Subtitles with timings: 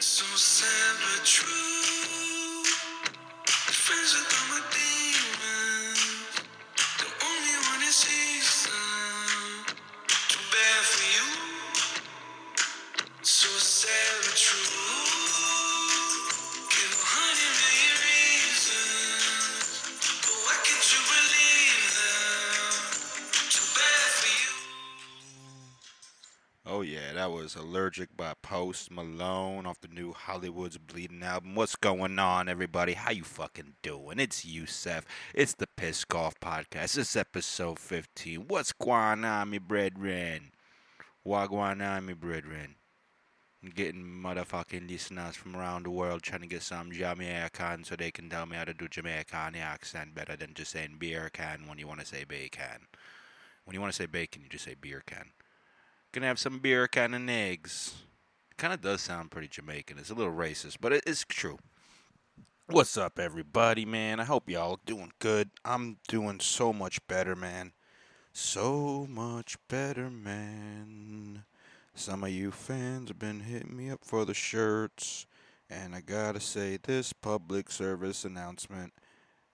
[0.00, 1.48] So sad but true.
[3.46, 5.05] Friends with all my demons.
[27.26, 31.56] That was Allergic by Post Malone off the new Hollywood's Bleeding album.
[31.56, 32.92] What's going on, everybody?
[32.92, 34.20] How you fucking doing?
[34.20, 35.04] It's Yusef.
[35.34, 36.96] It's the Piss Golf Podcast.
[36.96, 38.44] It's episode 15.
[38.46, 40.52] What's going on, me brethren?
[41.24, 42.76] What going on, me brethren?
[43.60, 48.12] I'm getting motherfucking listeners from around the world trying to get some Jamaican so they
[48.12, 51.78] can tell me how to do Jamaican accent better than just saying beer can when
[51.78, 52.86] you want to say bacon.
[53.64, 55.32] When you want to say bacon, you just say beer can.
[56.16, 57.94] Gonna have some beer can and eggs.
[58.56, 59.98] Kind of does sound pretty Jamaican.
[59.98, 61.58] It's a little racist, but it is true.
[62.70, 64.18] What's up, everybody, man?
[64.18, 65.50] I hope y'all doing good.
[65.62, 67.72] I'm doing so much better, man.
[68.32, 71.44] So much better, man.
[71.94, 75.26] Some of you fans have been hitting me up for the shirts,
[75.68, 78.94] and I gotta say this public service announcement: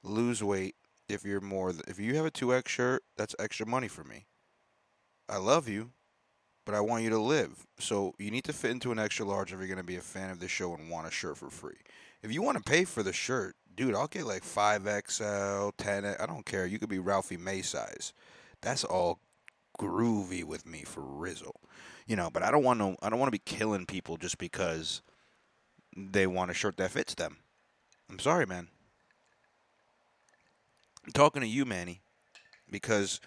[0.05, 0.77] lose weight
[1.09, 1.73] if you're more.
[1.73, 4.27] Th- if you have a 2X shirt, that's extra money for me.
[5.29, 5.91] I love you,
[6.65, 7.67] but I want you to live.
[7.79, 10.01] So you need to fit into an extra large if you're going to be a
[10.01, 11.79] fan of the show and want a shirt for free.
[12.23, 16.27] If you want to pay for the shirt, dude, I'll get like 5XL, 10, I
[16.27, 16.67] don't care.
[16.67, 18.13] You could be Ralphie May size.
[18.61, 19.19] That's all
[19.79, 21.57] groovy with me for Rizzle.
[22.07, 24.39] You know, but I don't want to I don't want to be killing people just
[24.39, 25.03] because
[25.97, 27.39] they want a shirt that fits them.
[28.11, 28.69] I'm sorry, man.
[31.05, 32.03] I'm talking to you, Manny,
[32.71, 33.21] because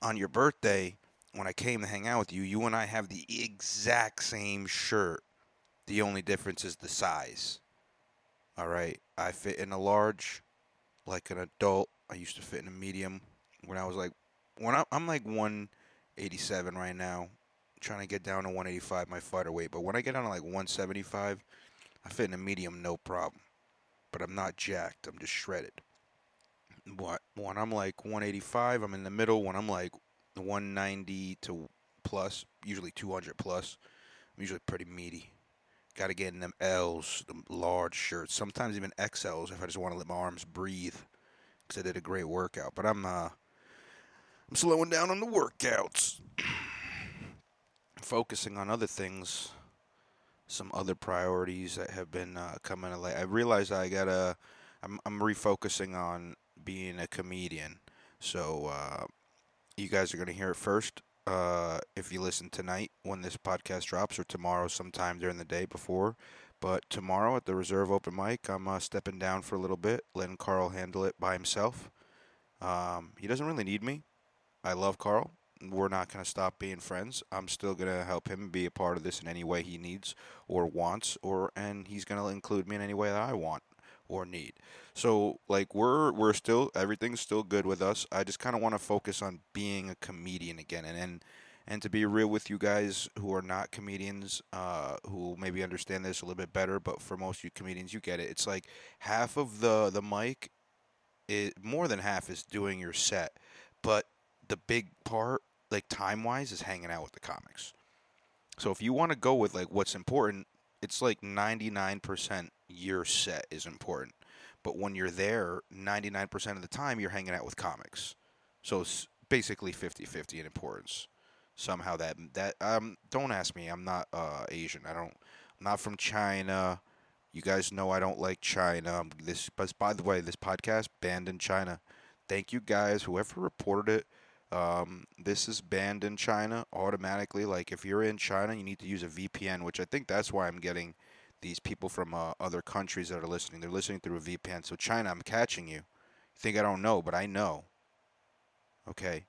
[0.00, 0.96] on your birthday,
[1.34, 4.66] when I came to hang out with you, you and I have the exact same
[4.66, 5.22] shirt.
[5.86, 7.60] The only difference is the size.
[8.58, 9.00] All right.
[9.16, 10.42] I fit in a large
[11.06, 11.88] like an adult.
[12.08, 13.20] I used to fit in a medium
[13.66, 14.12] when I was like
[14.58, 17.28] when I, I'm like 187 right now,
[17.80, 20.28] trying to get down to 185 my fighter weight, but when I get down to
[20.28, 21.42] like 175,
[22.04, 23.40] I fit in a medium no problem.
[24.12, 25.06] But I'm not jacked.
[25.06, 25.72] I'm just shredded.
[26.96, 29.44] What when I'm like 185, I'm in the middle.
[29.44, 29.92] When I'm like
[30.36, 31.68] 190 to
[32.02, 33.76] plus, usually 200 plus.
[34.36, 35.30] I'm usually pretty meaty.
[35.96, 38.34] Got to get in them L's, them large shirts.
[38.34, 40.94] Sometimes even XLs if I just want to let my arms breathe.
[41.66, 42.74] Because I did a great workout.
[42.74, 43.28] But I'm uh,
[44.48, 46.20] I'm slowing down on the workouts.
[47.96, 49.50] Focusing on other things.
[50.46, 53.16] Some other priorities that have been uh, coming to light.
[53.16, 54.36] I realized I gotta.
[54.82, 57.78] I'm I'm refocusing on being a comedian.
[58.18, 59.04] So uh,
[59.76, 63.36] you guys are going to hear it first uh, if you listen tonight when this
[63.36, 66.16] podcast drops or tomorrow sometime during the day before.
[66.60, 70.04] But tomorrow at the Reserve Open Mic, I'm uh, stepping down for a little bit,
[70.14, 71.90] letting Carl handle it by himself.
[72.60, 74.02] Um, he doesn't really need me.
[74.62, 75.32] I love Carl.
[75.62, 77.22] We're not going to stop being friends.
[77.32, 79.78] I'm still going to help him be a part of this in any way he
[79.78, 80.14] needs
[80.48, 83.62] or wants, or and he's going to include me in any way that I want
[84.10, 84.54] or need.
[84.94, 88.06] So like we're we're still everything's still good with us.
[88.12, 91.24] I just kind of want to focus on being a comedian again and and
[91.66, 96.04] and to be real with you guys who are not comedians uh, who maybe understand
[96.04, 98.66] this a little bit better but for most you comedians you get it it's like
[99.00, 100.50] half of the the mic
[101.28, 103.36] is more than half is doing your set
[103.82, 104.06] but
[104.48, 107.72] the big part like time wise is hanging out with the comics
[108.58, 110.46] so if you want to go with like what's important
[110.82, 114.14] it's like 99% your set is important.
[114.62, 118.14] But when you're there, 99% of the time you're hanging out with comics.
[118.62, 121.08] So it's basically 50-50 in importance.
[121.56, 123.68] Somehow that that um don't ask me.
[123.68, 124.82] I'm not uh Asian.
[124.86, 126.80] I don't I'm not from China.
[127.32, 129.02] You guys know I don't like China.
[129.22, 131.80] This but by the way, this podcast banned in China.
[132.28, 134.06] Thank you guys whoever reported it.
[134.52, 137.44] Um, this is banned in China automatically.
[137.44, 140.32] Like if you're in China, you need to use a VPN, which I think that's
[140.32, 140.94] why I'm getting
[141.42, 143.60] these people from uh, other countries that are listening.
[143.60, 144.66] They're listening through a VPN.
[144.66, 145.76] So China, I'm catching you.
[145.76, 145.82] You
[146.38, 147.64] think I don't know, but I know.
[148.88, 149.24] Okay.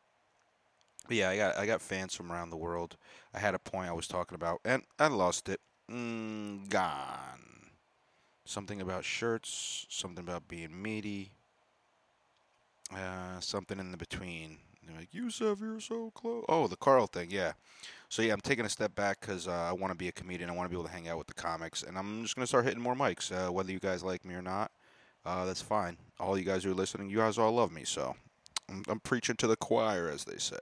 [1.08, 2.98] But yeah, I got I got fans from around the world.
[3.34, 5.60] I had a point I was talking about, and I lost it.
[5.90, 7.72] Mm, gone.
[8.46, 9.86] Something about shirts.
[9.90, 11.32] Something about being meaty.
[12.94, 14.58] Uh, something in the between.
[14.86, 16.46] They're like, Yusef, you're so close.
[16.50, 17.54] Oh, the Carl thing, yeah.
[18.12, 20.50] So yeah, I'm taking a step back because uh, I want to be a comedian.
[20.50, 22.46] I want to be able to hang out with the comics, and I'm just gonna
[22.46, 23.32] start hitting more mics.
[23.32, 24.70] Uh, whether you guys like me or not,
[25.26, 25.96] uh, that's fine.
[26.20, 28.18] All you guys who are listening, you guys all love me, so
[28.68, 30.60] I'm, I'm preaching to the choir, as they say.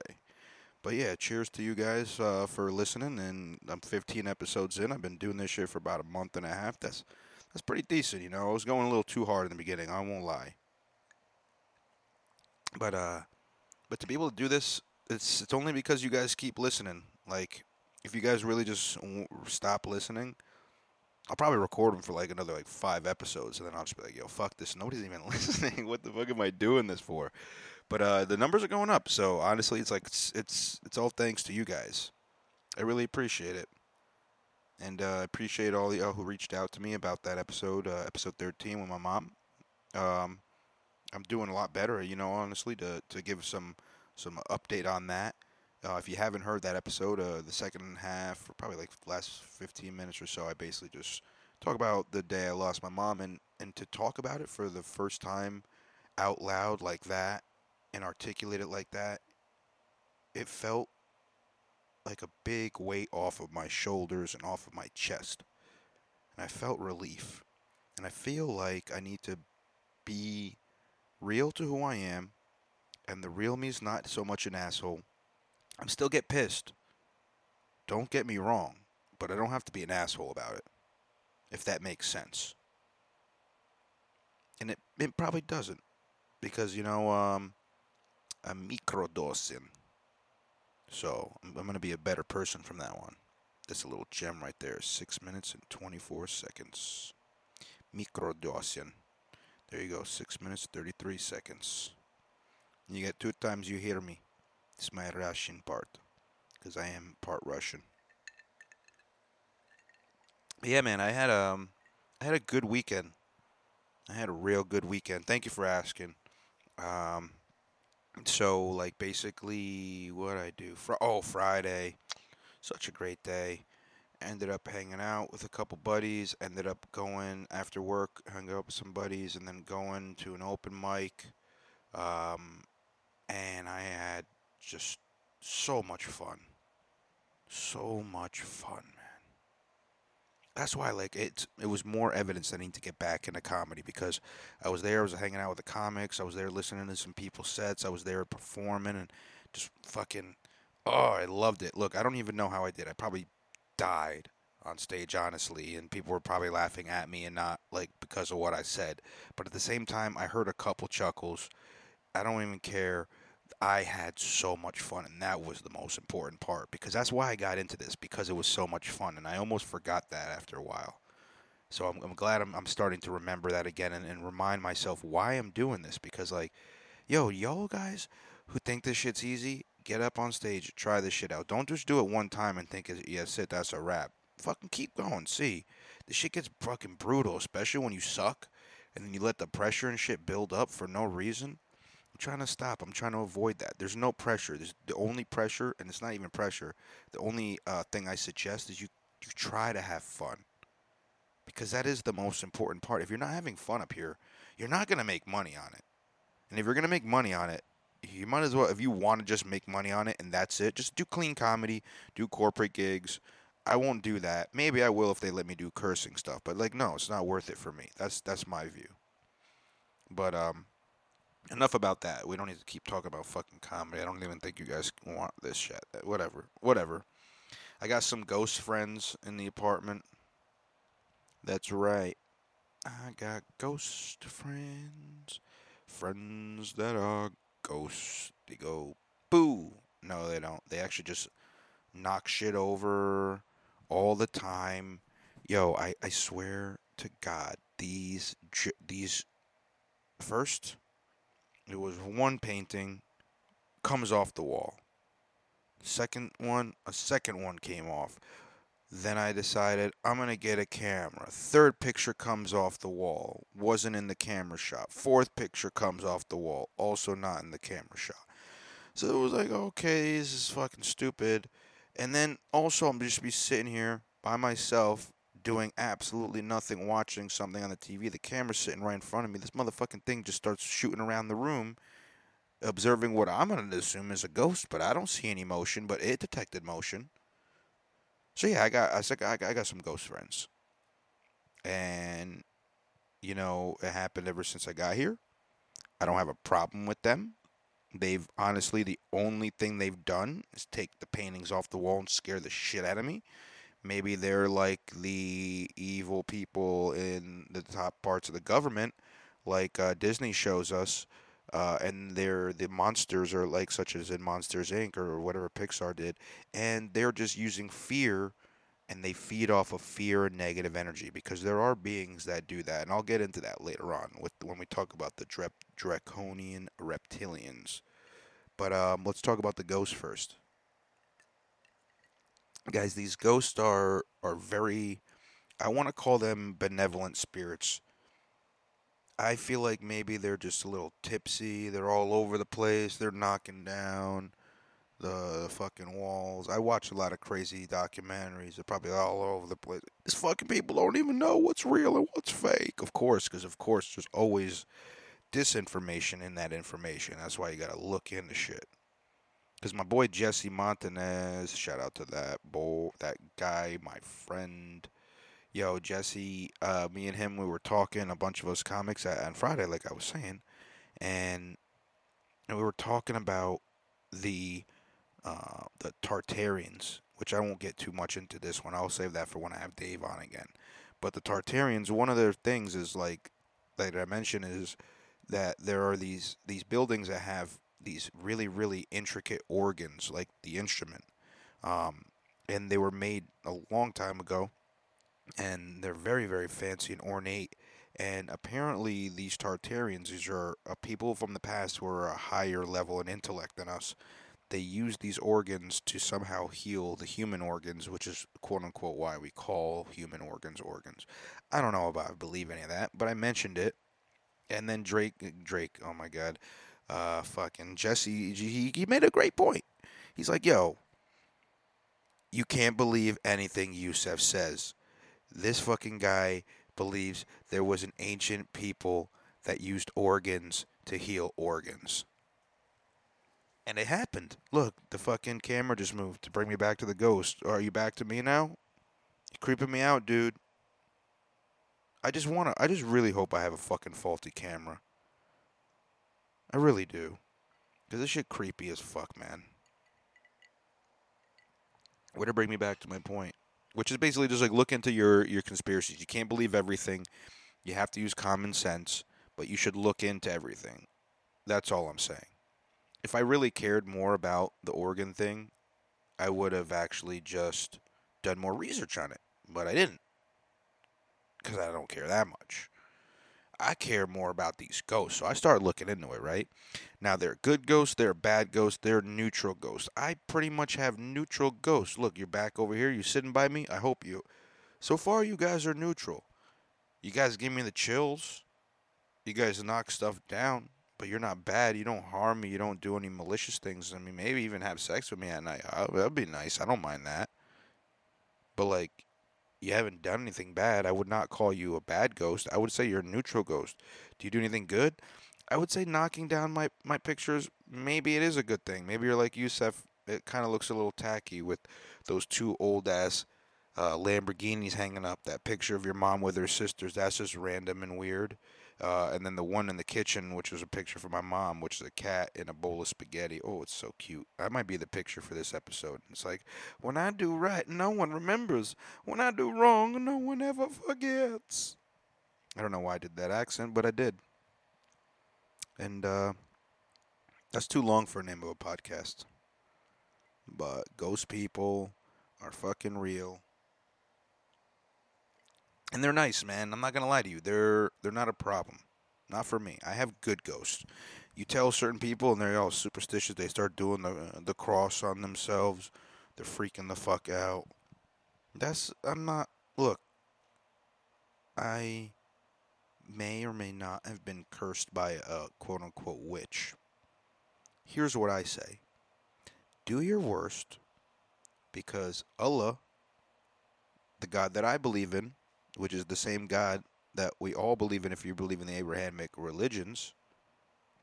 [0.84, 3.18] but yeah, cheers to you guys uh, for listening.
[3.18, 4.92] And I'm 15 episodes in.
[4.92, 6.78] I've been doing this shit for about a month and a half.
[6.78, 7.02] That's
[7.52, 8.48] that's pretty decent, you know.
[8.48, 9.90] I was going a little too hard in the beginning.
[9.90, 10.54] I won't lie.
[12.78, 13.20] But uh,
[13.88, 14.80] but to be able to do this,
[15.10, 17.02] it's it's only because you guys keep listening.
[17.30, 17.64] Like,
[18.04, 18.98] if you guys really just
[19.46, 20.34] stop listening,
[21.28, 24.02] I'll probably record them for like another like five episodes, and then I'll just be
[24.02, 24.74] like, "Yo, fuck this!
[24.74, 25.86] Nobody's even listening.
[25.86, 27.30] what the fuck am I doing this for?"
[27.88, 31.10] But uh, the numbers are going up, so honestly, it's like it's it's, it's all
[31.10, 32.10] thanks to you guys.
[32.76, 33.68] I really appreciate it,
[34.80, 38.02] and uh, I appreciate all y'all who reached out to me about that episode, uh,
[38.06, 39.32] episode thirteen with my mom.
[39.94, 40.38] Um,
[41.12, 43.76] I'm doing a lot better, you know, honestly, to to give some
[44.16, 45.34] some update on that.
[45.82, 49.42] Uh, if you haven't heard that episode, uh, the second half, or probably like last
[49.44, 51.22] 15 minutes or so, I basically just
[51.60, 54.68] talk about the day I lost my mom, and and to talk about it for
[54.68, 55.62] the first time
[56.18, 57.44] out loud like that
[57.94, 59.20] and articulate it like that,
[60.34, 60.88] it felt
[62.04, 65.44] like a big weight off of my shoulders and off of my chest,
[66.36, 67.42] and I felt relief,
[67.96, 69.38] and I feel like I need to
[70.04, 70.56] be
[71.22, 72.32] real to who I am,
[73.08, 75.00] and the real me is not so much an asshole.
[75.80, 76.72] I'm still get pissed.
[77.86, 78.74] Don't get me wrong,
[79.18, 80.64] but I don't have to be an asshole about it.
[81.50, 82.54] If that makes sense.
[84.60, 85.80] And it, it probably doesn't.
[86.40, 87.54] Because, you know, um,
[88.44, 89.68] I'm microdosing.
[90.90, 93.16] So I'm, I'm going to be a better person from that one.
[93.66, 94.80] That's a little gem right there.
[94.80, 97.12] Six minutes and 24 seconds.
[97.96, 98.92] Microdosing.
[99.70, 100.02] There you go.
[100.02, 101.90] Six minutes, 33 seconds.
[102.88, 104.20] You get two times you hear me.
[104.80, 105.98] It's my Russian part.
[106.54, 107.82] Because I am part Russian.
[110.58, 111.68] But yeah, man, I had um
[112.18, 113.10] I had a good weekend.
[114.08, 115.26] I had a real good weekend.
[115.26, 116.14] Thank you for asking.
[116.78, 117.32] Um
[118.24, 121.96] so like basically what I do fr- oh Friday
[122.60, 123.64] such a great day
[124.20, 128.66] ended up hanging out with a couple buddies ended up going after work hung out
[128.66, 131.26] with some buddies and then going to an open mic
[131.94, 132.64] um
[133.28, 134.26] and I had
[134.60, 134.98] just
[135.40, 136.40] so much fun
[137.48, 139.00] so much fun man
[140.54, 143.40] that's why like it it was more evidence that I need to get back into
[143.40, 144.20] comedy because
[144.62, 146.96] I was there, I was hanging out with the comics, I was there listening to
[146.96, 149.12] some people's sets, I was there performing and
[149.52, 150.36] just fucking
[150.86, 151.76] oh, I loved it.
[151.76, 152.88] Look, I don't even know how I did.
[152.88, 153.26] I probably
[153.76, 154.28] died
[154.62, 158.38] on stage honestly and people were probably laughing at me and not like because of
[158.38, 159.00] what I said.
[159.36, 161.48] But at the same time, I heard a couple chuckles.
[162.14, 163.06] I don't even care.
[163.60, 167.30] I had so much fun, and that was the most important part because that's why
[167.30, 170.30] I got into this because it was so much fun, and I almost forgot that
[170.30, 171.00] after a while.
[171.68, 175.04] So I'm, I'm glad I'm, I'm starting to remember that again and, and remind myself
[175.04, 176.52] why I'm doing this because, like,
[177.06, 178.08] yo, y'all guys
[178.48, 181.46] who think this shit's easy, get up on stage, try this shit out.
[181.46, 184.10] Don't just do it one time and think, yes, it, that's a wrap.
[184.38, 185.26] Fucking keep going.
[185.26, 185.66] See,
[186.06, 188.48] the shit gets fucking brutal, especially when you suck
[188.96, 191.58] and then you let the pressure and shit build up for no reason
[192.20, 192.82] trying to stop.
[192.82, 193.74] I'm trying to avoid that.
[193.78, 194.56] There's no pressure.
[194.56, 196.74] There's the only pressure, and it's not even pressure.
[197.12, 198.88] The only uh, thing I suggest is you
[199.22, 200.38] you try to have fun,
[201.44, 203.02] because that is the most important part.
[203.02, 204.16] If you're not having fun up here,
[204.56, 205.84] you're not gonna make money on it.
[206.50, 207.62] And if you're gonna make money on it,
[208.02, 208.66] you might as well.
[208.66, 211.34] If you want to just make money on it and that's it, just do clean
[211.34, 211.82] comedy,
[212.14, 213.20] do corporate gigs.
[213.66, 214.48] I won't do that.
[214.54, 216.40] Maybe I will if they let me do cursing stuff.
[216.44, 217.88] But like, no, it's not worth it for me.
[217.96, 218.88] That's that's my view.
[220.10, 220.64] But um,
[221.50, 222.26] enough about that.
[222.26, 224.02] We don't need to keep talking about fucking comedy.
[224.02, 225.84] I don't even think you guys want this shit.
[225.94, 226.46] Uh, whatever.
[226.60, 227.04] Whatever.
[227.80, 230.04] I got some ghost friends in the apartment.
[231.42, 232.16] That's right.
[232.84, 235.40] I got ghost friends.
[235.86, 237.30] Friends that are
[237.62, 238.32] ghosts.
[238.46, 238.96] They go
[239.30, 239.72] boo.
[240.02, 240.62] No, they don't.
[240.68, 241.28] They actually just
[241.94, 243.42] knock shit over
[243.88, 245.00] all the time.
[245.48, 248.36] Yo, I, I swear to God, these
[248.86, 249.24] these
[250.20, 250.76] first
[251.72, 253.02] it was one painting
[253.82, 254.76] comes off the wall.
[255.82, 258.18] Second one, a second one came off.
[258.92, 261.28] Then I decided I'm going to get a camera.
[261.28, 263.46] Third picture comes off the wall.
[263.56, 264.92] Wasn't in the camera shot.
[264.92, 266.70] Fourth picture comes off the wall.
[266.76, 268.16] Also not in the camera shot.
[268.94, 271.48] So it was like, okay, this is fucking stupid.
[271.96, 277.62] And then also I'm just be sitting here by myself doing absolutely nothing, watching something
[277.62, 278.10] on the TV.
[278.10, 279.38] The camera's sitting right in front of me.
[279.38, 281.76] This motherfucking thing just starts shooting around the room,
[282.62, 285.86] observing what I'm going to assume is a ghost, but I don't see any motion,
[285.86, 287.10] but it detected motion.
[288.34, 290.48] So yeah, I got I said I got, I got some ghost friends.
[291.64, 292.42] And
[293.20, 295.18] you know, it happened ever since I got here.
[296.00, 297.34] I don't have a problem with them.
[297.94, 302.08] They've honestly the only thing they've done is take the paintings off the wall and
[302.08, 303.22] scare the shit out of me.
[303.82, 308.94] Maybe they're like the evil people in the top parts of the government,
[309.46, 311.06] like uh, Disney shows us,
[311.52, 314.96] uh, and they're the monsters are like such as in Monsters Inc.
[314.96, 316.16] or whatever Pixar did,
[316.52, 318.32] and they're just using fear,
[318.88, 322.62] and they feed off of fear and negative energy because there are beings that do
[322.62, 325.26] that, and I'll get into that later on with when we talk about the
[325.76, 327.80] draconian reptilians.
[328.58, 330.36] But um, let's talk about the ghosts first
[332.70, 335.00] guys these ghosts are are very
[335.60, 337.80] i want to call them benevolent spirits.
[339.18, 343.10] I feel like maybe they're just a little tipsy they're all over the place they're
[343.10, 344.32] knocking down
[344.98, 346.48] the fucking walls.
[346.50, 350.48] I watch a lot of crazy documentaries they're probably all over the place these fucking
[350.48, 352.80] people don't even know what's real and what's fake.
[352.82, 354.64] Of course because of course there's always
[355.32, 358.66] disinformation in that information that's why you gotta look into shit
[359.60, 364.88] because my boy Jesse Montanez, shout out to that boy, that guy, my friend.
[365.52, 369.34] Yo, Jesse, uh, me and him, we were talking a bunch of us comics on
[369.34, 370.42] Friday, like I was saying,
[371.00, 371.56] and,
[372.48, 373.60] and we were talking about
[374.12, 374.64] the
[375.24, 378.74] uh, the Tartarians, which I won't get too much into this one.
[378.74, 380.46] I'll save that for when I have Dave on again.
[381.00, 383.30] But the Tartarians, one of their things is like,
[383.76, 384.76] like I mentioned, is
[385.28, 390.56] that there are these these buildings that have these really really intricate organs like the
[390.56, 391.04] instrument
[391.62, 392.04] um,
[392.48, 394.50] and they were made a long time ago
[395.38, 397.54] and they're very very fancy and ornate
[397.96, 402.64] and apparently these tartarians these are uh, people from the past who are a higher
[402.64, 403.94] level in intellect than us
[404.50, 409.16] they use these organs to somehow heal the human organs which is quote unquote why
[409.16, 411.06] we call human organs organs.
[411.52, 413.74] I don't know about I believe any of that but i mentioned it
[414.48, 416.38] and then drake drake oh my god
[416.90, 419.64] uh, fucking Jesse, he, he made a great point.
[420.14, 420.76] He's like, yo,
[422.32, 424.74] you can't believe anything Yusef says.
[425.32, 426.42] This fucking guy
[426.74, 429.10] believes there was an ancient people
[429.44, 432.04] that used organs to heal organs.
[433.66, 434.36] And it happened.
[434.50, 437.38] Look, the fucking camera just moved to bring me back to the ghost.
[437.44, 438.56] Are you back to me now?
[439.32, 440.34] You're creeping me out, dude.
[442.02, 444.80] I just wanna I just really hope I have a fucking faulty camera.
[446.52, 447.18] I really do.
[447.84, 449.42] Because this shit creepy as fuck, man.
[452.16, 453.34] Way to bring me back to my point.
[453.74, 456.00] Which is basically just like look into your, your conspiracies.
[456.00, 457.04] You can't believe everything.
[457.64, 459.04] You have to use common sense,
[459.36, 460.86] but you should look into everything.
[461.46, 462.26] That's all I'm saying.
[463.02, 465.50] If I really cared more about the organ thing,
[466.18, 467.78] I would have actually just
[468.22, 469.20] done more research on it.
[469.48, 470.00] But I didn't.
[471.42, 472.69] Because I don't care that much.
[473.60, 475.18] I care more about these ghosts.
[475.18, 476.48] So I started looking into it, right?
[477.00, 479.88] Now, they're good ghosts, they're bad ghosts, they're neutral ghosts.
[479.96, 481.98] I pretty much have neutral ghosts.
[481.98, 482.90] Look, you're back over here.
[482.90, 483.66] You're sitting by me?
[483.70, 484.22] I hope you.
[484.80, 486.24] So far, you guys are neutral.
[487.02, 488.44] You guys give me the chills.
[489.24, 491.76] You guys knock stuff down, but you're not bad.
[491.76, 492.48] You don't harm me.
[492.48, 493.94] You don't do any malicious things.
[493.94, 495.62] I mean, maybe even have sex with me at night.
[495.76, 496.60] Oh, that'd be nice.
[496.60, 497.28] I don't mind that.
[498.56, 499.04] But, like,
[499.60, 500.86] you haven't done anything bad.
[500.86, 502.48] I would not call you a bad ghost.
[502.52, 503.76] I would say you're a neutral ghost.
[504.18, 504.94] Do you do anything good?
[505.50, 508.86] I would say knocking down my, my pictures, maybe it is a good thing.
[508.86, 509.82] Maybe you're like Yusef.
[510.06, 511.60] It kind of looks a little tacky with
[512.06, 513.26] those two old ass
[513.76, 515.20] uh, Lamborghinis hanging up.
[515.24, 518.36] That picture of your mom with her sisters, that's just random and weird.
[518.80, 521.60] Uh, and then the one in the kitchen, which was a picture for my mom,
[521.60, 523.38] which is a cat in a bowl of spaghetti.
[523.44, 524.26] Oh, it's so cute.
[524.38, 526.00] That might be the picture for this episode.
[526.10, 526.44] It's like,
[526.80, 528.74] when I do right, no one remembers.
[529.04, 531.76] When I do wrong, no one ever forgets.
[532.56, 534.16] I don't know why I did that accent, but I did.
[535.78, 536.32] And uh,
[537.52, 539.24] that's too long for a name of a podcast.
[540.48, 541.92] But ghost people
[542.42, 543.42] are fucking real
[545.92, 546.72] and they're nice, man.
[546.72, 547.40] I'm not gonna lie to you.
[547.40, 548.78] They're they're not a problem.
[549.28, 549.78] Not for me.
[549.86, 550.84] I have good ghosts.
[551.34, 553.36] You tell certain people, and they're all superstitious.
[553.36, 555.90] They start doing the the cross on themselves.
[556.36, 557.66] They're freaking the fuck out.
[558.54, 559.48] That's I'm not.
[559.76, 560.00] Look,
[561.56, 562.10] I
[563.08, 566.74] may or may not have been cursed by a quote unquote witch.
[567.84, 568.80] Here's what I say
[569.84, 570.78] do your worst
[571.72, 572.78] because Allah,
[574.20, 575.32] the God that I believe in,
[575.80, 576.84] which is the same God
[577.14, 580.12] that we all believe in if you believe in the Abrahamic religions,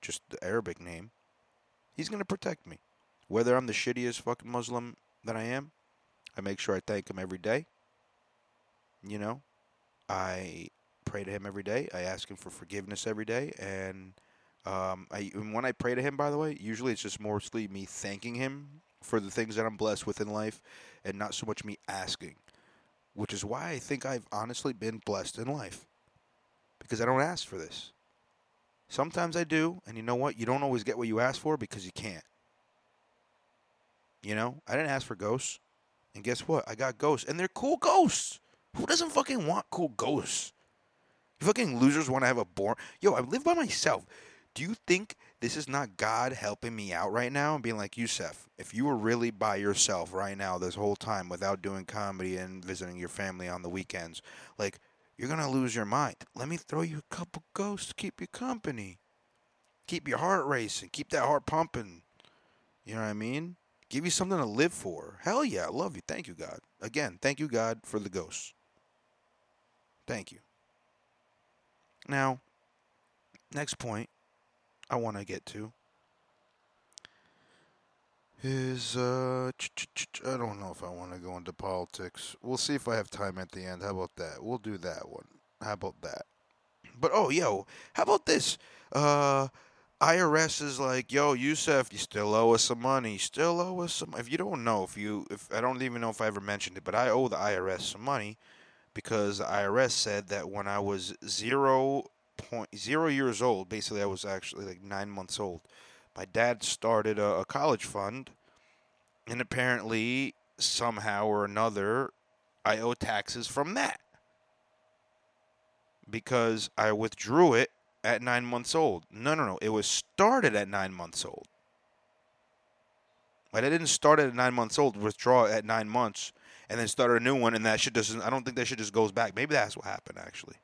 [0.01, 1.11] just the Arabic name,
[1.95, 2.77] he's going to protect me.
[3.27, 5.71] Whether I'm the shittiest fucking Muslim that I am,
[6.37, 7.65] I make sure I thank him every day.
[9.05, 9.41] You know,
[10.07, 10.69] I
[11.05, 11.89] pray to him every day.
[11.93, 13.53] I ask him for forgiveness every day.
[13.59, 14.13] And
[14.67, 17.69] Um, I, and when I pray to him, by the way, usually it's just mostly
[17.69, 20.61] me thanking him for the things that I'm blessed with in life,
[21.05, 22.35] and not so much me asking.
[23.17, 25.87] Which is why I think I've honestly been blessed in life,
[26.77, 27.91] because I don't ask for this.
[28.89, 30.39] Sometimes I do, and you know what?
[30.39, 32.23] You don't always get what you ask for because you can't.
[34.21, 35.59] You know, I didn't ask for ghosts,
[36.13, 36.63] and guess what?
[36.69, 38.39] I got ghosts, and they're cool ghosts.
[38.75, 40.53] Who doesn't fucking want cool ghosts?
[41.41, 42.75] You fucking losers want to have a born.
[43.01, 44.05] Yo, I live by myself.
[44.53, 47.97] Do you think this is not God helping me out right now and being like,
[47.97, 52.37] Yusef, if you were really by yourself right now this whole time without doing comedy
[52.37, 54.21] and visiting your family on the weekends,
[54.57, 54.79] like,
[55.17, 56.15] you're going to lose your mind.
[56.35, 58.99] Let me throw you a couple ghosts to keep you company.
[59.87, 60.89] Keep your heart racing.
[60.91, 62.01] Keep that heart pumping.
[62.85, 63.55] You know what I mean?
[63.89, 65.19] Give you something to live for.
[65.21, 66.01] Hell yeah, I love you.
[66.07, 66.59] Thank you, God.
[66.81, 68.53] Again, thank you, God, for the ghosts.
[70.05, 70.39] Thank you.
[72.07, 72.39] Now,
[73.53, 74.09] next point
[74.89, 75.71] I want to get to
[78.43, 79.51] is uh
[80.25, 82.35] I don't know if I want to go into politics.
[82.41, 83.81] We'll see if I have time at the end.
[83.81, 84.37] How about that?
[84.43, 85.25] We'll do that one.
[85.61, 86.23] How about that?
[86.99, 88.57] But oh, yo, how about this?
[88.91, 89.47] Uh
[89.99, 93.13] IRS is like, yo, Yusef, you still owe us some money.
[93.13, 94.13] You still owe us some.
[94.15, 96.77] If you don't know, if you, if I don't even know if I ever mentioned
[96.77, 98.37] it, but I owe the IRS some money
[98.93, 102.03] because the IRS said that when I was zero
[102.37, 105.61] point zero years old, basically I was actually like nine months old.
[106.15, 108.31] My dad started a, a college fund,
[109.27, 112.11] and apparently somehow or another,
[112.65, 113.99] I owe taxes from that
[116.09, 117.71] because I withdrew it
[118.03, 119.03] at nine months old.
[119.11, 119.59] No, no, no.
[119.61, 121.47] It was started at nine months old.
[123.51, 126.31] But I didn't start it at nine months old, withdraw it at nine months,
[126.69, 128.21] and then start a new one, and that shit doesn't.
[128.21, 129.35] I don't think that shit just goes back.
[129.35, 130.55] Maybe that's what happened actually.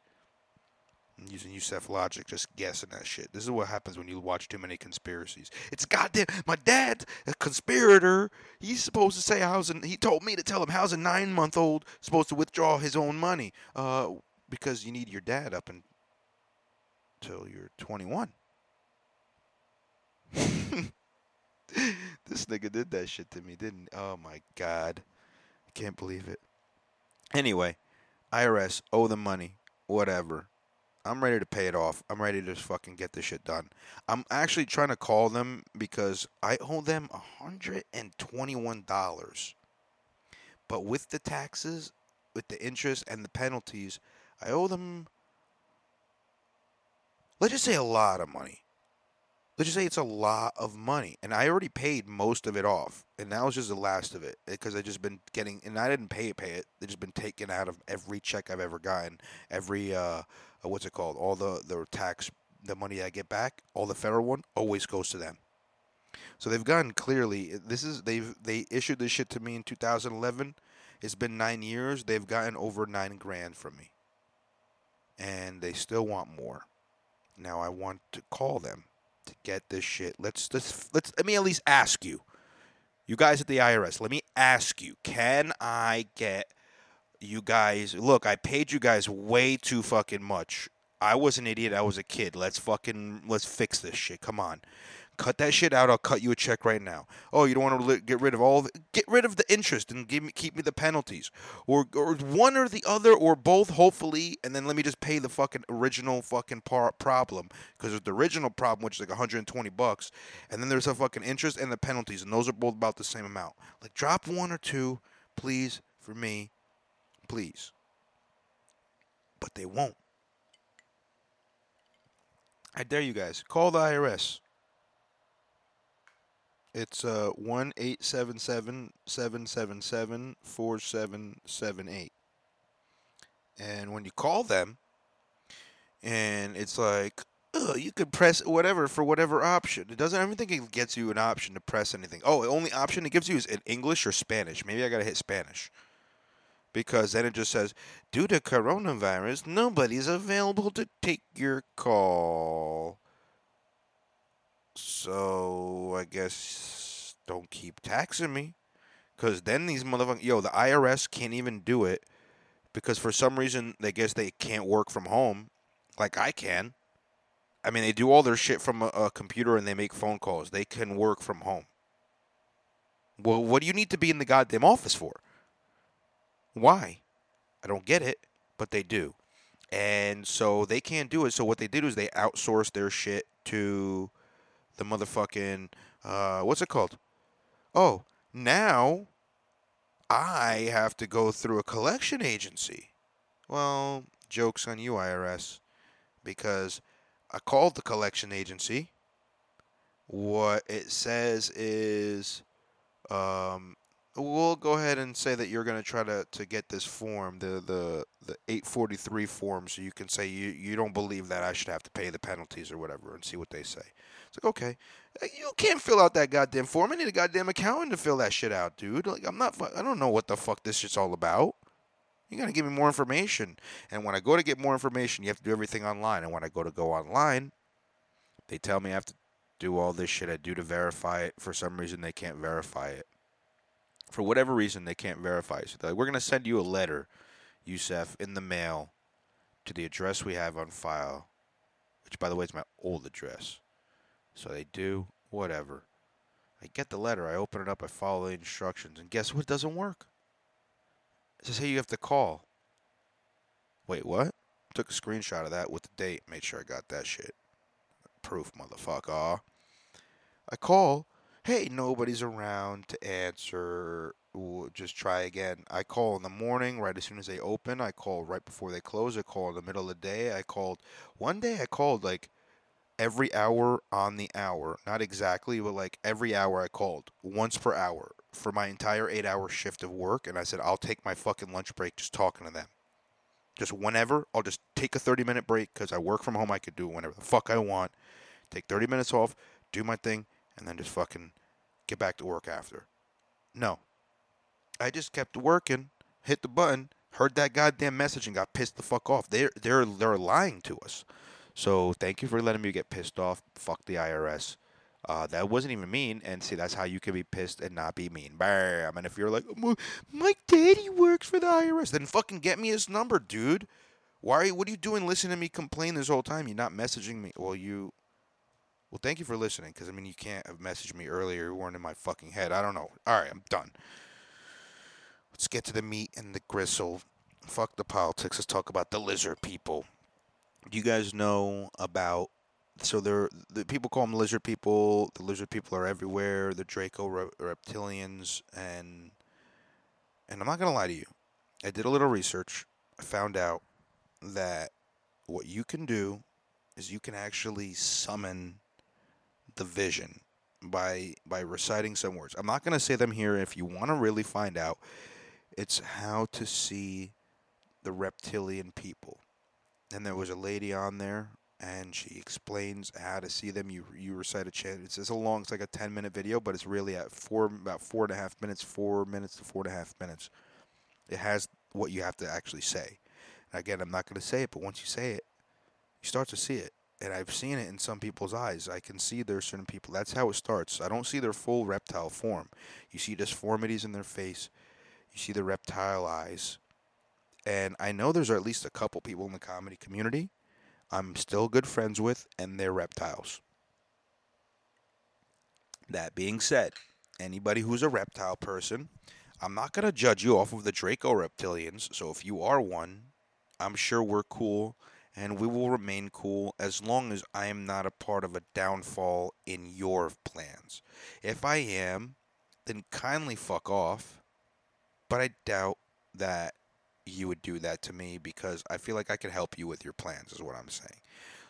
[1.20, 3.32] I'm using Yusef logic, just guessing that shit.
[3.34, 5.51] This is what happens when you watch too many conspiracies.
[5.72, 6.25] It's goddamn.
[6.48, 8.32] My dad's a conspirator.
[8.60, 11.55] He's supposed to say how's he told me to tell him how's a nine month
[11.55, 13.53] old supposed to withdraw his own money.
[13.75, 14.10] Uh,
[14.50, 18.30] because you need your dad up until you're 21.
[20.34, 23.89] this nigga did that shit to me, didn't?
[23.95, 25.02] Oh my god,
[25.67, 26.39] I can't believe it.
[27.34, 27.78] Anyway,
[28.32, 29.56] IRS owe the money,
[29.88, 30.47] whatever.
[31.06, 32.04] I'm ready to pay it off.
[32.10, 33.70] I'm ready to just fucking get this shit done.
[34.08, 37.10] I'm actually trying to call them because I owe them
[37.42, 39.54] $121.
[40.68, 41.92] But with the taxes,
[42.34, 44.00] with the interest and the penalties,
[44.42, 45.08] I owe them
[47.39, 48.62] let's just say a lot of money.
[49.56, 52.66] Let's just say it's a lot of money, and I already paid most of it
[52.66, 55.78] off, and that was just the last of it because I just been getting, and
[55.78, 56.66] I didn't pay it, pay it.
[56.80, 59.20] They just been taken out of every check I've ever gotten,
[59.52, 60.24] every uh, uh,
[60.63, 62.32] what's it called, all the the tax,
[62.63, 65.38] the money I get back, all the federal one always goes to them.
[66.39, 67.52] So they've gotten clearly.
[67.63, 70.56] This is they've they issued this shit to me in 2011.
[71.00, 72.06] It's been nine years.
[72.06, 73.92] They've gotten over nine grand from me,
[75.20, 76.66] and they still want more.
[77.38, 78.86] Now I want to call them
[79.26, 80.16] to get this shit.
[80.20, 82.22] Let's let's let's let me at least ask you.
[83.06, 86.54] You guys at the IRS, let me ask you, can I get
[87.20, 90.70] you guys look, I paid you guys way too fucking much.
[91.02, 92.36] I was an idiot, I was a kid.
[92.36, 94.22] Let's fucking let's fix this shit.
[94.22, 94.62] Come on.
[95.15, 95.91] Cut that shit out.
[95.91, 97.06] I'll cut you a check right now.
[97.32, 99.91] Oh, you don't want to get rid of all the, get rid of the interest
[99.91, 101.30] and give me keep me the penalties,
[101.67, 103.71] or or one or the other, or both.
[103.71, 108.02] Hopefully, and then let me just pay the fucking original fucking par- problem because there's
[108.02, 110.12] the original problem which is like 120 bucks,
[110.49, 113.04] and then there's a fucking interest and the penalties, and those are both about the
[113.04, 113.54] same amount.
[113.82, 114.99] Like drop one or two,
[115.36, 116.49] please, for me,
[117.28, 117.71] please.
[119.39, 119.95] But they won't.
[122.76, 124.39] I dare you guys call the IRS.
[126.74, 132.14] It's uh one eight seven seven seven seven seven four seven seven eight.
[133.60, 134.78] And when you call them,
[136.02, 137.22] and it's like,
[137.54, 139.86] oh, you could press whatever for whatever option.
[139.92, 140.20] It doesn't.
[140.20, 142.22] I don't think it gets you an option to press anything.
[142.26, 144.66] Oh, the only option it gives you is in English or Spanish.
[144.66, 145.72] Maybe I gotta hit Spanish.
[146.74, 147.76] Because then it just says,
[148.12, 152.98] due to coronavirus, nobody's available to take your call.
[154.76, 158.54] So I guess don't keep taxing me.
[159.16, 162.04] Because then these motherfuckers, yo, the IRS can't even do it
[162.74, 165.50] because for some reason they guess they can't work from home
[166.00, 166.74] like I can.
[167.64, 170.20] I mean, they do all their shit from a, a computer and they make phone
[170.20, 170.50] calls.
[170.50, 171.66] They can work from home.
[173.24, 175.22] Well, what do you need to be in the goddamn office for?
[176.54, 177.00] Why?
[177.64, 178.20] I don't get it,
[178.58, 179.14] but they do.
[179.72, 181.34] and so they can't do it.
[181.34, 184.10] So what they did was they outsourced their shit to
[184.78, 185.70] the motherfucking
[186.04, 186.98] uh, what's it called?
[187.74, 189.08] Oh, now
[190.10, 192.90] I have to go through a collection agency.
[193.48, 195.60] Well, jokes on you, IRS,
[196.24, 196.82] because
[197.32, 198.90] I called the collection agency.
[200.08, 202.44] What it says is,
[203.10, 203.78] um,
[204.16, 207.64] we'll go ahead and say that you're to try to, to get this form, the,
[207.66, 211.70] the, the 843 form, so you can say you, you don't believe that I should
[211.70, 213.82] have to pay the penalties or whatever and see what they say.
[214.28, 214.78] It's like, okay,
[215.22, 216.92] uh, you can't fill out that goddamn form.
[216.92, 219.06] I need a goddamn accountant to fill that shit out, dude.
[219.06, 221.56] Like, I'm not, I don't know what the fuck this shit's all about.
[222.34, 223.58] You gotta give me more information.
[223.92, 226.24] And when I go to get more information, you have to do everything online.
[226.24, 227.52] And when I go to go online,
[228.48, 229.14] they tell me I have to
[229.60, 231.36] do all this shit I do to verify it.
[231.38, 233.06] For some reason, they can't verify it.
[234.12, 235.70] For whatever reason, they can't verify it.
[235.70, 237.08] So they're like, we're gonna send you a letter,
[237.65, 238.91] Yusef, in the mail
[239.65, 241.28] to the address we have on file,
[242.04, 243.60] which, by the way, is my old address.
[244.36, 245.84] So they do whatever.
[246.62, 247.28] I get the letter.
[247.28, 247.84] I open it up.
[247.84, 249.45] I follow the instructions, and guess what?
[249.45, 250.08] Doesn't work.
[251.39, 252.45] It says, hey, you have to call.
[253.88, 254.34] Wait, what?
[254.73, 256.21] Took a screenshot of that with the date.
[256.30, 257.36] Made sure I got that shit.
[258.21, 259.41] Proof, motherfucker.
[260.49, 261.06] I call.
[261.43, 264.15] Hey, nobody's around to answer.
[264.36, 265.63] Ooh, just try again.
[265.69, 267.80] I call in the morning, right as soon as they open.
[267.80, 269.17] I call right before they close.
[269.17, 270.34] I call in the middle of the day.
[270.36, 270.80] I called.
[271.17, 272.30] One day I called like
[272.98, 274.78] every hour on the hour.
[274.88, 277.12] Not exactly, but like every hour I called.
[277.22, 280.26] Once per hour for my entire eight hour shift of work.
[280.26, 282.67] And I said, I'll take my fucking lunch break just talking to them.
[283.58, 286.52] Just whenever, I'll just take a 30 minute break because I work from home.
[286.52, 287.91] I could do whenever the fuck I want.
[288.50, 289.36] Take 30 minutes off,
[289.72, 290.26] do my thing,
[290.58, 291.32] and then just fucking
[291.88, 292.86] get back to work after.
[293.54, 293.80] No.
[294.80, 295.90] I just kept working,
[296.22, 299.30] hit the button, heard that goddamn message, and got pissed the fuck off.
[299.30, 301.06] They're, they're, they're lying to us.
[301.54, 303.42] So thank you for letting me get pissed off.
[303.56, 304.58] Fuck the IRS.
[305.08, 307.94] Uh, that wasn't even mean, and see that's how you can be pissed and not
[307.94, 308.36] be mean.
[308.38, 308.96] Bam!
[308.96, 312.88] And if you're like, "My- daddy works for the IRS, then fucking get me his
[312.88, 313.68] number, dude.
[314.22, 314.36] Why?
[314.38, 315.06] Are you, what are you doing?
[315.06, 316.48] Listening to me complain this whole time?
[316.48, 317.34] You're not messaging me.
[317.38, 317.92] Well, you.
[318.90, 321.48] Well, thank you for listening, because I mean, you can't have messaged me earlier.
[321.48, 322.54] You weren't in my fucking head.
[322.54, 322.92] I don't know.
[323.06, 323.72] All right, I'm done.
[325.34, 327.02] Let's get to the meat and the gristle.
[327.41, 328.38] Fuck the politics.
[328.38, 329.86] Let's talk about the lizard people.
[330.69, 332.30] Do you guys know about?
[332.82, 335.12] So they're the people call them lizard people.
[335.15, 336.54] The lizard people are everywhere.
[336.54, 339.12] The Draco re- reptilians, and
[340.30, 341.06] and I'm not gonna lie to you.
[341.65, 342.65] I did a little research.
[343.00, 343.62] I found out
[344.22, 344.69] that
[345.28, 346.22] what you can do
[346.78, 348.56] is you can actually summon
[349.56, 350.19] the vision
[350.62, 352.36] by by reciting some words.
[352.38, 353.36] I'm not gonna say them here.
[353.36, 354.78] If you want to really find out,
[355.58, 357.12] it's how to see
[357.84, 359.20] the reptilian people.
[359.94, 363.70] And there was a lady on there, and she explains how to see them.
[363.70, 364.82] You you recite a chant.
[364.84, 365.42] It's it's a long.
[365.42, 368.16] It's like a ten minute video, but it's really at four about four and a
[368.16, 370.30] half minutes, four minutes to four and a half minutes.
[371.10, 372.98] It has what you have to actually say.
[373.52, 375.26] And again, I'm not going to say it, but once you say it,
[376.02, 376.72] you start to see it.
[377.02, 378.70] And I've seen it in some people's eyes.
[378.70, 379.94] I can see there are certain people.
[379.94, 380.80] That's how it starts.
[380.80, 382.48] I don't see their full reptile form.
[382.92, 384.50] You see disformities in their face.
[385.13, 386.58] You see the reptile eyes.
[387.45, 390.30] And I know there's at least a couple people in the comedy community
[390.93, 393.41] I'm still good friends with, and they're reptiles.
[395.89, 396.73] That being said,
[397.19, 398.89] anybody who's a reptile person,
[399.41, 401.91] I'm not going to judge you off of the Draco reptilians.
[401.95, 403.06] So if you are one,
[403.60, 404.76] I'm sure we're cool
[405.15, 408.43] and we will remain cool as long as I am not a part of a
[408.54, 410.84] downfall in your plans.
[411.23, 412.15] If I am,
[412.65, 414.23] then kindly fuck off.
[415.13, 415.78] But I doubt
[416.15, 416.56] that
[417.06, 419.84] you would do that to me because I feel like I can help you with
[419.84, 421.02] your plans, is what I'm saying.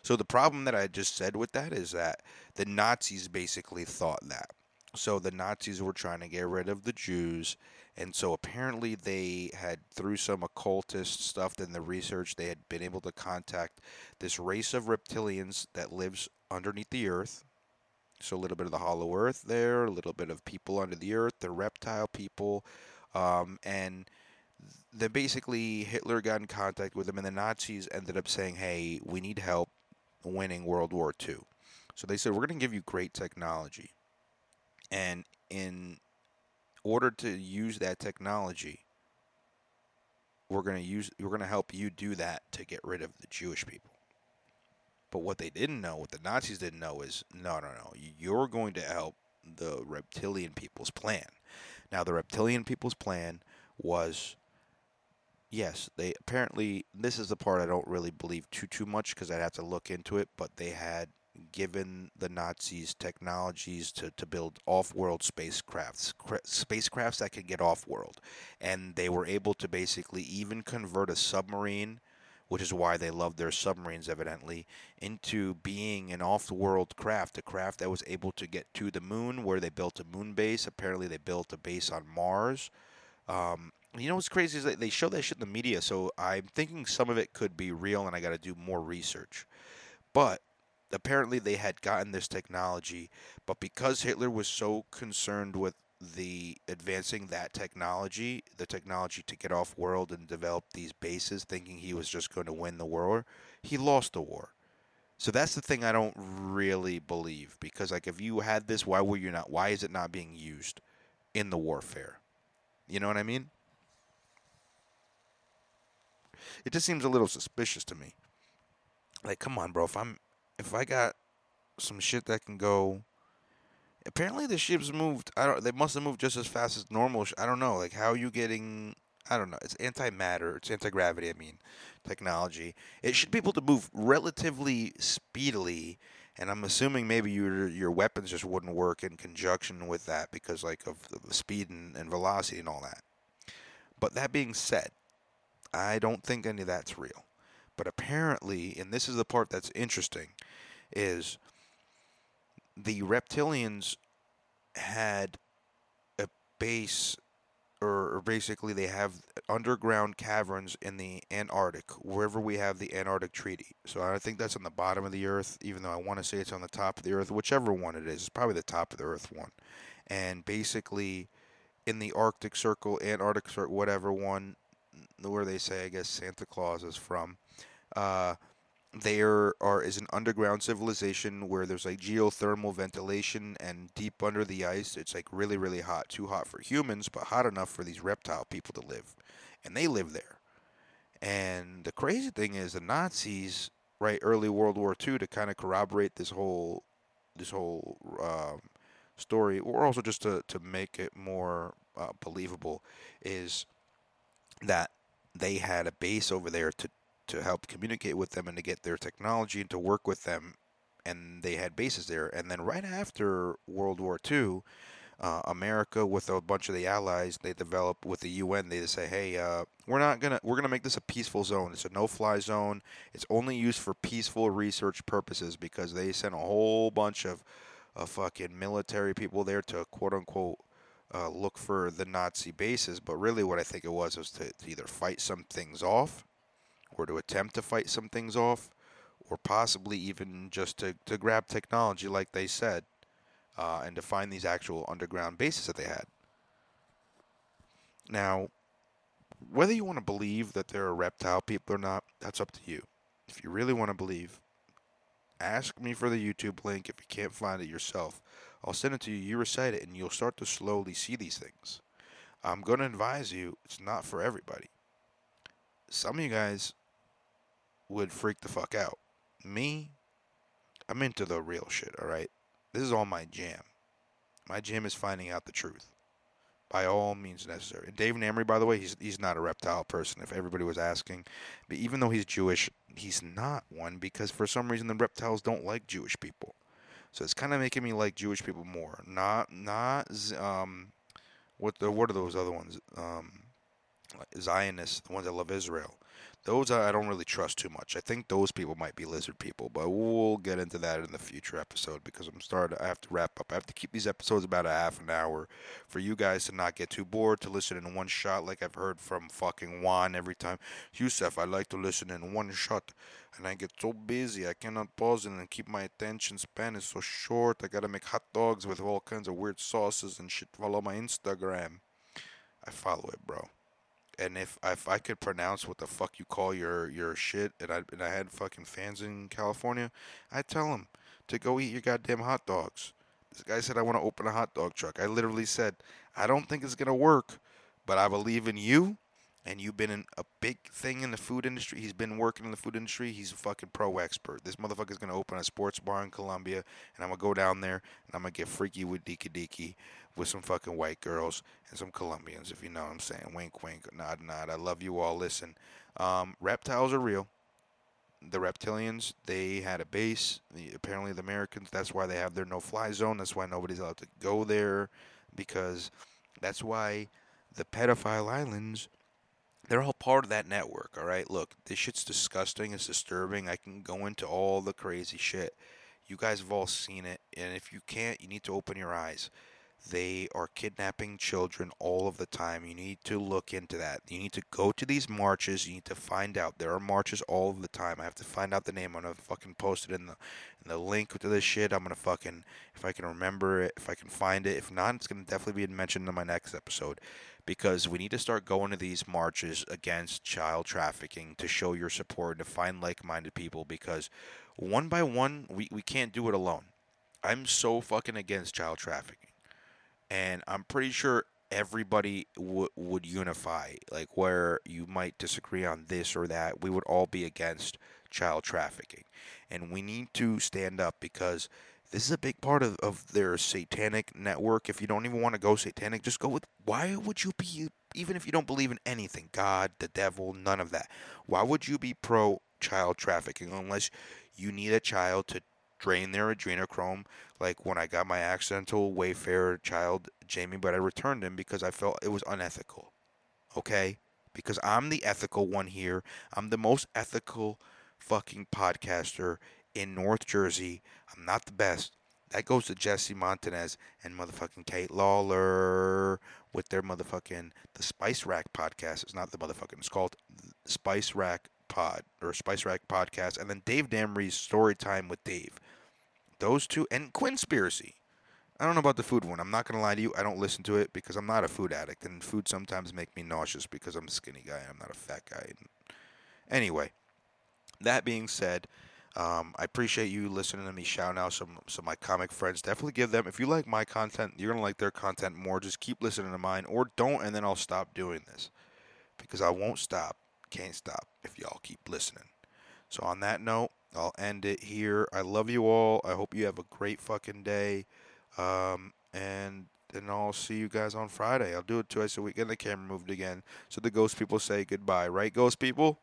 [0.01, 2.23] So the problem that I just said with that is that
[2.55, 4.49] the Nazis basically thought that.
[4.97, 7.55] So the Nazis were trying to get rid of the Jews,
[7.95, 12.83] and so apparently they had through some occultist stuff in the research they had been
[12.83, 13.79] able to contact
[14.19, 17.45] this race of reptilians that lives underneath the earth.
[18.19, 20.97] So a little bit of the hollow earth there, a little bit of people under
[20.97, 22.65] the earth, the reptile people,
[23.15, 24.05] um, and
[24.93, 28.99] then basically Hitler got in contact with them, and the Nazis ended up saying, "Hey,
[29.03, 29.69] we need help
[30.23, 31.37] winning World War II."
[31.95, 33.91] So they said, "We're going to give you great technology,
[34.91, 35.97] and in
[36.83, 38.81] order to use that technology,
[40.49, 43.11] we're going to use we're going to help you do that to get rid of
[43.19, 43.91] the Jewish people."
[45.13, 47.93] But what they didn't know, what the Nazis didn't know, is no, no, no.
[48.17, 49.13] You're going to help
[49.57, 51.27] the reptilian people's plan.
[51.93, 53.43] Now, the reptilian people's plan
[53.77, 54.35] was
[55.51, 59.29] yes, they apparently this is the part I don't really believe too too much because
[59.29, 60.27] I'd have to look into it.
[60.35, 61.09] But they had
[61.51, 68.19] given the Nazis technologies to, to build off-world spacecrafts, cra- spacecrafts that could get off-world,
[68.59, 71.99] and they were able to basically even convert a submarine,
[72.47, 74.65] which is why they love their submarines evidently,
[75.01, 79.43] into being an off-world craft, a craft that was able to get to the moon,
[79.43, 80.67] where they built a moon base.
[80.67, 82.69] Apparently, they built a base on Mars.
[83.27, 86.11] Um, you know what's crazy is that they show that shit in the media, so
[86.17, 89.45] I'm thinking some of it could be real, and I got to do more research.
[90.13, 90.41] But
[90.91, 93.09] apparently, they had gotten this technology,
[93.45, 95.75] but because Hitler was so concerned with
[96.15, 101.77] the advancing that technology, the technology to get off world and develop these bases, thinking
[101.77, 103.25] he was just going to win the war,
[103.61, 104.49] he lost the war.
[105.17, 109.01] So that's the thing I don't really believe because like if you had this, why
[109.01, 109.49] were you not?
[109.49, 110.81] Why is it not being used
[111.33, 112.19] in the warfare?
[112.87, 113.49] You know what I mean?
[116.65, 118.13] It just seems a little suspicious to me.
[119.23, 119.85] Like, come on, bro.
[119.85, 120.19] If I'm,
[120.59, 121.15] if I got
[121.77, 123.03] some shit that can go.
[124.05, 125.31] Apparently, the ships moved.
[125.37, 125.63] I don't.
[125.63, 127.25] They must have moved just as fast as normal.
[127.37, 127.77] I don't know.
[127.77, 128.95] Like, how are you getting?
[129.29, 129.59] I don't know.
[129.61, 130.57] It's antimatter.
[130.57, 131.29] It's anti gravity.
[131.29, 131.57] I mean,
[132.07, 132.75] technology.
[133.01, 135.99] It should be able to move relatively speedily.
[136.37, 140.63] And I'm assuming maybe your your weapons just wouldn't work in conjunction with that because
[140.63, 143.03] like of the speed and, and velocity and all that.
[143.99, 144.89] But that being said,
[145.73, 147.25] I don't think any of that's real.
[147.77, 150.29] But apparently, and this is the part that's interesting,
[150.95, 151.37] is
[152.75, 153.95] the reptilians
[154.75, 155.37] had
[156.19, 156.27] a
[156.59, 157.15] base,
[157.81, 163.75] or, basically they have underground caverns in the Antarctic, wherever we have the Antarctic Treaty.
[163.85, 166.23] So I think that's on the bottom of the Earth, even though I want to
[166.23, 168.13] say it's on the top of the Earth, whichever one it is.
[168.13, 169.51] It's probably the top of the Earth one.
[170.07, 171.27] And basically,
[171.85, 174.55] in the Arctic Circle, Antarctic Circle, whatever one,
[175.21, 177.37] where they say I guess Santa Claus is from.
[177.95, 178.35] Uh,
[178.93, 184.63] there are is an underground civilization where there's like geothermal ventilation and deep under the
[184.63, 188.03] ice it's like really really hot too hot for humans but hot enough for these
[188.03, 189.15] reptile people to live
[189.65, 190.37] and they live there.
[191.21, 195.57] And the crazy thing is the nazis right early world war ii to kind of
[195.57, 196.83] corroborate this whole
[197.35, 198.61] this whole um,
[199.15, 202.83] story or also just to, to make it more uh, believable
[203.23, 203.65] is
[204.61, 204.91] that
[205.33, 206.89] they had a base over there to
[207.27, 210.55] to help communicate with them and to get their technology and to work with them
[211.05, 212.27] and they had bases there.
[212.27, 214.61] And then right after world war ii
[215.19, 219.05] uh, america with a bunch of the allies they developed with the un they say
[219.05, 221.71] hey uh, we're not gonna we're gonna make this a peaceful zone.
[221.73, 222.81] It's a no-fly zone.
[223.13, 227.43] It's only used for peaceful research purposes because they sent a whole bunch of,
[227.95, 230.59] of fucking military people there to quote unquote
[231.13, 234.51] uh, look for the Nazi bases, but really what I think it was was to,
[234.51, 236.25] to either fight some things off,
[236.97, 238.69] or to attempt to fight some things off,
[239.29, 242.83] or possibly even just to, to grab technology, like they said,
[243.57, 246.05] uh, and to find these actual underground bases that they had.
[248.09, 248.49] Now,
[249.51, 252.59] whether you want to believe that there are reptile people or not, that's up to
[252.65, 252.83] you.
[253.27, 254.39] If you really want to believe,
[255.39, 256.89] ask me for the YouTube link.
[256.89, 258.21] If you can't find it yourself,
[258.63, 259.17] I'll send it to you.
[259.17, 261.81] You recite it, and you'll start to slowly see these things.
[262.43, 264.69] I'm going to advise you, it's not for everybody.
[265.89, 266.73] Some of you guys
[267.93, 268.97] would freak the fuck out.
[269.43, 269.89] Me,
[270.89, 272.31] I'm into the real shit, alright?
[272.73, 273.61] This is all my jam.
[274.49, 275.89] My jam is finding out the truth.
[276.69, 277.87] By all means necessary.
[277.87, 280.79] And Dave Namry, by the way, he's he's not a reptile person, if everybody was
[280.79, 281.25] asking.
[281.69, 285.63] But even though he's Jewish, he's not one because for some reason the reptiles don't
[285.63, 286.55] like Jewish people.
[287.11, 289.03] So it's kind of making me like Jewish people more.
[289.05, 290.07] Not not
[290.39, 290.87] um,
[291.57, 292.79] what the what are those other ones?
[292.97, 293.31] Um,
[294.39, 295.95] Zionists, the ones that love Israel.
[296.45, 297.95] Those I don't really trust too much.
[297.95, 301.17] I think those people might be lizard people, but we'll get into that in the
[301.17, 302.77] future episode because I'm starting.
[302.81, 303.49] I have to wrap up.
[303.49, 305.47] I have to keep these episodes about a half an hour
[305.87, 308.75] for you guys to not get too bored to listen in one shot, like I've
[308.75, 310.59] heard from fucking Juan every time.
[310.93, 312.91] Yusef, I like to listen in one shot,
[313.37, 316.83] and I get so busy I cannot pause it and keep my attention span is
[316.83, 317.61] so short.
[317.63, 320.49] I gotta make hot dogs with all kinds of weird sauces and shit.
[320.59, 321.79] Follow my Instagram.
[322.65, 323.47] I follow it, bro
[324.19, 327.71] and if if I could pronounce what the fuck you call your your shit, and
[327.71, 329.91] I and I had fucking fans in California,
[330.31, 330.87] I'd tell them
[331.27, 332.93] to go eat your goddamn hot dogs.
[333.31, 334.99] This guy said I want to open a hot dog truck.
[334.99, 335.75] I literally said
[336.15, 337.39] I don't think it's gonna work,
[337.85, 338.97] but I believe in you,
[339.45, 342.51] and you've been in a big thing in the food industry, he's been working in
[342.51, 344.43] the food industry, he's a fucking pro expert.
[344.43, 346.63] This motherfucker's gonna open a sports bar in Colombia,
[346.95, 349.75] and I'm gonna go down there and I'm gonna get freaky with Diki Diki
[350.15, 353.31] with some fucking white girls and some Colombians, if you know what I'm saying.
[353.33, 354.49] Wink, wink, nod, nod.
[354.49, 355.17] I love you all.
[355.17, 355.55] Listen,
[355.97, 357.27] um, reptiles are real.
[358.21, 360.39] The reptilians, they had a base.
[360.53, 363.17] The, apparently, the Americans, that's why they have their no fly zone.
[363.17, 364.89] That's why nobody's allowed to go there
[365.35, 365.91] because
[366.39, 367.07] that's why
[367.55, 368.87] the pedophile islands
[369.67, 371.29] they're all part of that network all right?
[371.29, 375.55] Look this shit's disgusting it's disturbing i can go into all the crazy shit.
[376.05, 378.93] You guys have all seen it and if you can't you need to open your
[378.93, 379.29] eyes
[379.89, 382.65] they are kidnapping children all of the time.
[382.65, 384.01] You need to look into that.
[384.07, 385.67] You need to go to these marches.
[385.67, 386.57] You need to find out.
[386.57, 387.97] There are marches all of the time.
[387.99, 388.95] I have to find out the name.
[388.95, 390.15] I'm gonna fucking post it in the
[390.63, 391.73] in the link to this shit.
[391.73, 394.57] I'm gonna fucking if I can remember it, if I can find it.
[394.57, 397.01] If not, it's gonna definitely be mentioned in my next episode.
[397.45, 401.89] Because we need to start going to these marches against child trafficking to show your
[401.89, 404.09] support to find like minded people because
[404.55, 406.63] one by one we, we can't do it alone.
[407.21, 409.32] I'm so fucking against child trafficking
[410.13, 413.73] and I'm pretty sure everybody w- would unify.
[413.91, 417.79] Like where you might disagree on this or that, we would all be against
[418.11, 419.05] child trafficking,
[419.49, 421.49] and we need to stand up because
[421.91, 424.69] this is a big part of, of their satanic network.
[424.69, 427.69] If you don't even want to go satanic, just go with why would you be
[427.95, 430.89] even if you don't believe in anything, God, the devil, none of that.
[431.25, 433.89] Why would you be pro child trafficking unless
[434.35, 435.41] you need a child to
[435.83, 437.05] drain their adrenochrome,
[437.41, 441.71] like when I got my accidental Wayfair child, Jamie, but I returned him because I
[441.71, 442.93] felt it was unethical.
[443.57, 443.97] Okay?
[444.33, 446.01] Because I'm the ethical one here.
[446.33, 447.59] I'm the most ethical
[447.99, 449.37] fucking podcaster
[449.75, 450.81] in North Jersey.
[451.15, 451.91] I'm not the best.
[452.31, 456.19] That goes to Jesse Montanez and motherfucking Kate Lawler
[456.53, 459.03] with their motherfucking the Spice Rack podcast.
[459.03, 459.79] It's not the motherfucking.
[459.79, 460.15] It's called
[460.65, 465.59] Spice Rack Pod or Spice Rack podcast, and then Dave Damry's Story Time with Dave.
[466.43, 467.93] Those two and Quinspiracy.
[468.59, 469.39] I don't know about the food one.
[469.39, 470.13] I'm not gonna lie to you.
[470.17, 473.15] I don't listen to it because I'm not a food addict, and food sometimes make
[473.15, 474.57] me nauseous because I'm a skinny guy.
[474.57, 475.53] and I'm not a fat guy.
[476.51, 476.91] Anyway,
[477.79, 478.67] that being said,
[479.15, 482.61] um, I appreciate you listening to me shout out some some my comic friends.
[482.61, 485.61] Definitely give them if you like my content, you're gonna like their content more.
[485.61, 488.49] Just keep listening to mine, or don't, and then I'll stop doing this
[489.17, 490.17] because I won't stop.
[490.49, 492.25] Can't stop if y'all keep listening.
[492.89, 495.07] So on that note, I'll end it here.
[495.13, 496.01] I love you all.
[496.03, 497.85] I hope you have a great fucking day.
[498.37, 501.55] Um, and then I'll see you guys on Friday.
[501.55, 502.37] I'll do it twice a week.
[502.37, 503.43] And the camera moved again.
[503.69, 505.07] So the ghost people say goodbye.
[505.07, 505.99] Right, ghost people?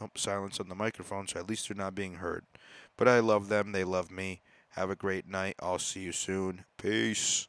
[0.00, 2.44] Nope, silence on the microphone, so at least they're not being heard.
[2.96, 3.72] But I love them.
[3.72, 4.40] They love me.
[4.70, 5.56] Have a great night.
[5.60, 6.64] I'll see you soon.
[6.78, 7.48] Peace.